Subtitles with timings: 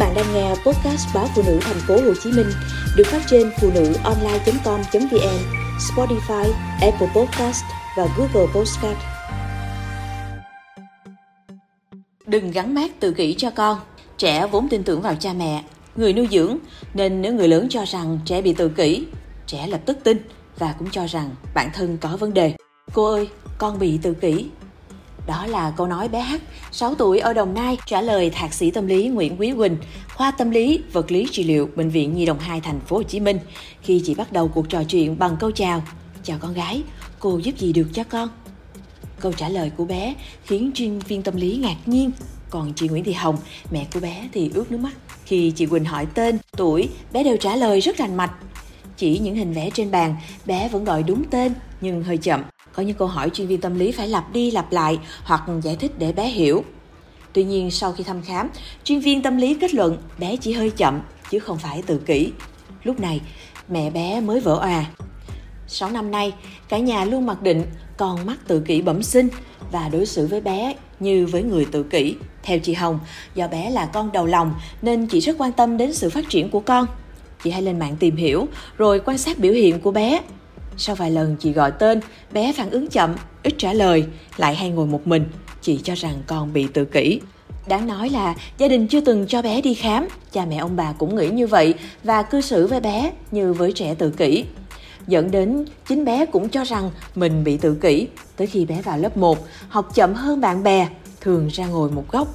[0.00, 2.46] bạn đang nghe podcast báo phụ nữ thành phố Hồ Chí Minh
[2.96, 5.38] được phát trên phụ nữ online.com.vn,
[5.78, 7.64] Spotify, Apple Podcast
[7.96, 8.98] và Google Podcast.
[12.26, 13.78] Đừng gắn mát tự kỷ cho con.
[14.18, 15.64] Trẻ vốn tin tưởng vào cha mẹ,
[15.96, 16.56] người nuôi dưỡng,
[16.94, 19.06] nên nếu người lớn cho rằng trẻ bị tự kỷ,
[19.46, 20.18] trẻ lập tức tin
[20.58, 22.54] và cũng cho rằng bản thân có vấn đề.
[22.92, 23.28] Cô ơi,
[23.58, 24.46] con bị tự kỷ,
[25.26, 26.34] đó là câu nói bé H,
[26.72, 29.76] 6 tuổi ở Đồng Nai trả lời thạc sĩ tâm lý Nguyễn Quý Quỳnh,
[30.14, 33.02] khoa tâm lý, vật lý trị liệu, bệnh viện Nhi đồng 2 thành phố Hồ
[33.02, 33.38] Chí Minh
[33.82, 35.82] khi chị bắt đầu cuộc trò chuyện bằng câu chào:
[36.22, 36.82] "Chào con gái,
[37.18, 38.28] cô giúp gì được cho con?"
[39.20, 40.14] Câu trả lời của bé
[40.44, 42.10] khiến chuyên viên tâm lý ngạc nhiên,
[42.50, 43.36] còn chị Nguyễn Thị Hồng,
[43.70, 44.92] mẹ của bé thì ướt nước mắt.
[45.24, 48.32] Khi chị Quỳnh hỏi tên, tuổi, bé đều trả lời rất rành mạch.
[48.96, 50.16] Chỉ những hình vẽ trên bàn,
[50.46, 52.42] bé vẫn gọi đúng tên nhưng hơi chậm.
[52.80, 55.76] Có những câu hỏi chuyên viên tâm lý phải lặp đi lặp lại hoặc giải
[55.76, 56.64] thích để bé hiểu.
[57.32, 58.48] Tuy nhiên sau khi thăm khám,
[58.84, 62.32] chuyên viên tâm lý kết luận bé chỉ hơi chậm chứ không phải tự kỷ.
[62.82, 63.20] Lúc này,
[63.68, 64.84] mẹ bé mới vỡ òa.
[65.66, 66.32] 6 năm nay,
[66.68, 67.64] cả nhà luôn mặc định
[67.96, 69.28] con mắc tự kỷ bẩm sinh
[69.72, 72.14] và đối xử với bé như với người tự kỷ.
[72.42, 72.98] Theo chị Hồng,
[73.34, 76.50] do bé là con đầu lòng nên chị rất quan tâm đến sự phát triển
[76.50, 76.86] của con.
[77.44, 78.46] Chị hay lên mạng tìm hiểu
[78.78, 80.20] rồi quan sát biểu hiện của bé
[80.80, 82.00] sau vài lần chị gọi tên,
[82.32, 84.04] bé phản ứng chậm, ít trả lời,
[84.36, 85.24] lại hay ngồi một mình.
[85.62, 87.20] Chị cho rằng con bị tự kỷ.
[87.68, 90.92] Đáng nói là gia đình chưa từng cho bé đi khám, cha mẹ ông bà
[90.92, 94.44] cũng nghĩ như vậy và cư xử với bé như với trẻ tự kỷ.
[95.06, 98.98] Dẫn đến chính bé cũng cho rằng mình bị tự kỷ, tới khi bé vào
[98.98, 100.88] lớp 1, học chậm hơn bạn bè,
[101.20, 102.28] thường ra ngồi một góc.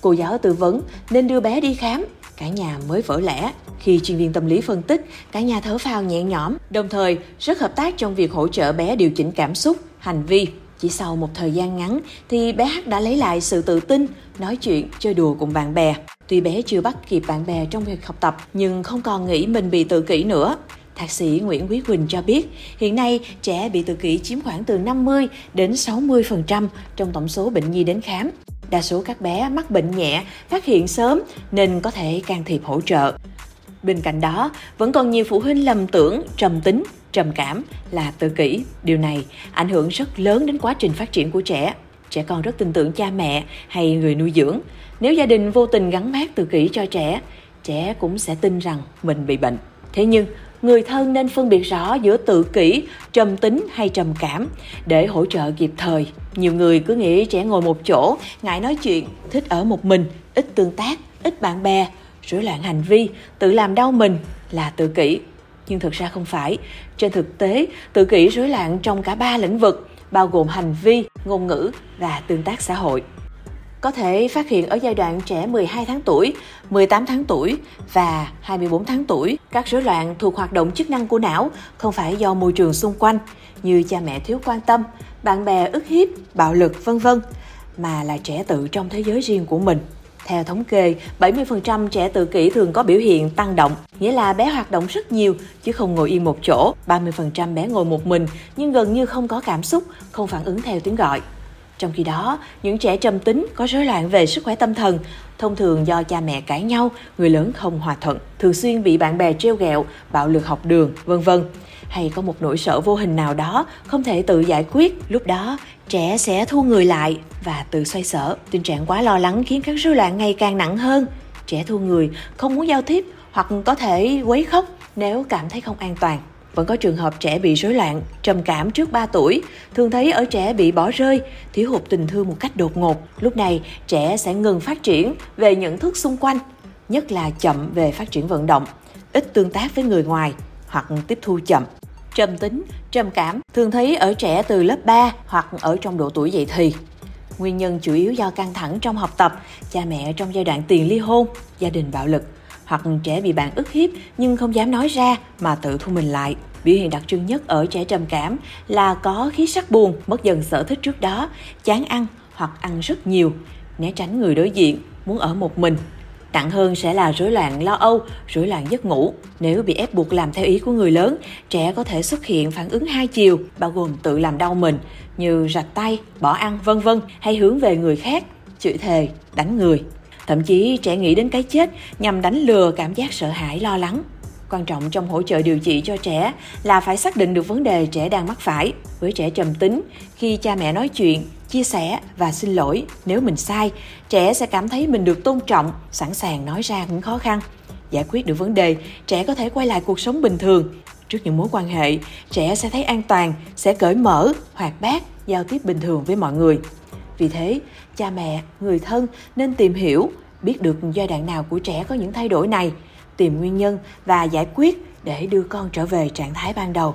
[0.00, 2.04] Cô giáo tư vấn nên đưa bé đi khám,
[2.36, 3.52] cả nhà mới vỡ lẽ.
[3.78, 7.18] Khi chuyên viên tâm lý phân tích, cả nhà thở phào nhẹ nhõm, đồng thời
[7.38, 10.46] rất hợp tác trong việc hỗ trợ bé điều chỉnh cảm xúc, hành vi.
[10.78, 14.06] Chỉ sau một thời gian ngắn thì bé H đã lấy lại sự tự tin,
[14.38, 15.94] nói chuyện, chơi đùa cùng bạn bè.
[16.28, 19.46] Tuy bé chưa bắt kịp bạn bè trong việc học tập nhưng không còn nghĩ
[19.46, 20.56] mình bị tự kỷ nữa.
[20.94, 24.64] Thạc sĩ Nguyễn Quý Quỳnh cho biết, hiện nay trẻ bị tự kỷ chiếm khoảng
[24.64, 28.30] từ 50 đến 60% trong tổng số bệnh nhi đến khám.
[28.70, 31.20] Đa số các bé mắc bệnh nhẹ, phát hiện sớm
[31.52, 33.12] nên có thể can thiệp hỗ trợ.
[33.82, 38.12] Bên cạnh đó, vẫn còn nhiều phụ huynh lầm tưởng trầm tính, trầm cảm là
[38.18, 38.64] tự kỷ.
[38.82, 41.74] Điều này ảnh hưởng rất lớn đến quá trình phát triển của trẻ.
[42.10, 44.60] Trẻ con rất tin tưởng cha mẹ hay người nuôi dưỡng.
[45.00, 47.20] Nếu gia đình vô tình gắn mát tự kỷ cho trẻ,
[47.62, 49.58] trẻ cũng sẽ tin rằng mình bị bệnh.
[49.92, 50.26] Thế nhưng,
[50.64, 52.82] người thân nên phân biệt rõ giữa tự kỷ,
[53.12, 54.48] trầm tính hay trầm cảm
[54.86, 56.06] để hỗ trợ kịp thời.
[56.36, 60.04] Nhiều người cứ nghĩ trẻ ngồi một chỗ, ngại nói chuyện, thích ở một mình,
[60.34, 61.88] ít tương tác, ít bạn bè,
[62.22, 63.08] rối loạn hành vi,
[63.38, 64.18] tự làm đau mình
[64.50, 65.20] là tự kỷ.
[65.68, 66.58] Nhưng thực ra không phải.
[66.96, 70.76] Trên thực tế, tự kỷ rối loạn trong cả ba lĩnh vực, bao gồm hành
[70.82, 73.02] vi, ngôn ngữ và tương tác xã hội.
[73.84, 76.34] Có thể phát hiện ở giai đoạn trẻ 12 tháng tuổi,
[76.70, 77.58] 18 tháng tuổi
[77.92, 79.38] và 24 tháng tuổi.
[79.50, 82.72] Các rối loạn thuộc hoạt động chức năng của não không phải do môi trường
[82.72, 83.18] xung quanh
[83.62, 84.82] như cha mẹ thiếu quan tâm,
[85.22, 87.20] bạn bè ức hiếp, bạo lực vân vân
[87.76, 89.78] mà là trẻ tự trong thế giới riêng của mình.
[90.26, 94.32] Theo thống kê, 70% trẻ tự kỷ thường có biểu hiện tăng động, nghĩa là
[94.32, 96.74] bé hoạt động rất nhiều chứ không ngồi yên một chỗ.
[96.86, 100.62] 30% bé ngồi một mình nhưng gần như không có cảm xúc, không phản ứng
[100.62, 101.20] theo tiếng gọi.
[101.84, 104.98] Trong khi đó, những trẻ trầm tính có rối loạn về sức khỏe tâm thần,
[105.38, 108.96] thông thường do cha mẹ cãi nhau, người lớn không hòa thuận, thường xuyên bị
[108.96, 111.44] bạn bè treo gẹo, bạo lực học đường, vân vân
[111.88, 115.26] hay có một nỗi sợ vô hình nào đó không thể tự giải quyết, lúc
[115.26, 115.58] đó
[115.88, 118.36] trẻ sẽ thu người lại và tự xoay sở.
[118.50, 121.06] Tình trạng quá lo lắng khiến các rối loạn ngày càng nặng hơn.
[121.46, 124.64] Trẻ thu người, không muốn giao tiếp hoặc có thể quấy khóc
[124.96, 126.18] nếu cảm thấy không an toàn.
[126.54, 129.42] Vẫn có trường hợp trẻ bị rối loạn, trầm cảm trước 3 tuổi,
[129.74, 131.20] thường thấy ở trẻ bị bỏ rơi,
[131.52, 132.96] thiếu hụt tình thương một cách đột ngột.
[133.20, 136.38] Lúc này, trẻ sẽ ngừng phát triển về nhận thức xung quanh,
[136.88, 138.64] nhất là chậm về phát triển vận động,
[139.12, 140.32] ít tương tác với người ngoài
[140.66, 141.64] hoặc tiếp thu chậm.
[142.14, 146.10] Trầm tính, trầm cảm thường thấy ở trẻ từ lớp 3 hoặc ở trong độ
[146.10, 146.74] tuổi dậy thì.
[147.38, 150.62] Nguyên nhân chủ yếu do căng thẳng trong học tập, cha mẹ trong giai đoạn
[150.68, 151.26] tiền ly hôn,
[151.58, 152.22] gia đình bạo lực,
[152.64, 156.06] hoặc trẻ bị bạn ức hiếp nhưng không dám nói ra mà tự thu mình
[156.06, 156.36] lại.
[156.64, 158.36] Biểu hiện đặc trưng nhất ở trẻ trầm cảm
[158.68, 161.30] là có khí sắc buồn, mất dần sở thích trước đó,
[161.64, 163.32] chán ăn hoặc ăn rất nhiều,
[163.78, 165.76] né tránh người đối diện, muốn ở một mình,
[166.34, 169.14] Nặng hơn sẽ là rối loạn lo âu, rối loạn giấc ngủ.
[169.40, 171.16] Nếu bị ép buộc làm theo ý của người lớn,
[171.48, 174.78] trẻ có thể xuất hiện phản ứng hai chiều, bao gồm tự làm đau mình,
[175.16, 178.24] như rạch tay, bỏ ăn, vân vân, hay hướng về người khác,
[178.58, 179.82] chửi thề, đánh người.
[180.26, 183.76] Thậm chí trẻ nghĩ đến cái chết nhằm đánh lừa cảm giác sợ hãi lo
[183.76, 184.02] lắng.
[184.50, 186.32] Quan trọng trong hỗ trợ điều trị cho trẻ
[186.62, 188.72] là phải xác định được vấn đề trẻ đang mắc phải.
[189.00, 189.82] Với trẻ trầm tính,
[190.16, 193.70] khi cha mẹ nói chuyện, chia sẻ và xin lỗi nếu mình sai,
[194.08, 197.40] trẻ sẽ cảm thấy mình được tôn trọng, sẵn sàng nói ra những khó khăn.
[197.90, 200.74] Giải quyết được vấn đề, trẻ có thể quay lại cuộc sống bình thường.
[201.08, 201.98] Trước những mối quan hệ,
[202.30, 206.16] trẻ sẽ thấy an toàn, sẽ cởi mở, hoạt bát, giao tiếp bình thường với
[206.16, 206.58] mọi người.
[207.18, 207.60] Vì thế,
[207.96, 209.06] cha mẹ, người thân
[209.36, 210.10] nên tìm hiểu,
[210.42, 212.72] biết được giai đoạn nào của trẻ có những thay đổi này,
[213.16, 216.94] tìm nguyên nhân và giải quyết để đưa con trở về trạng thái ban đầu.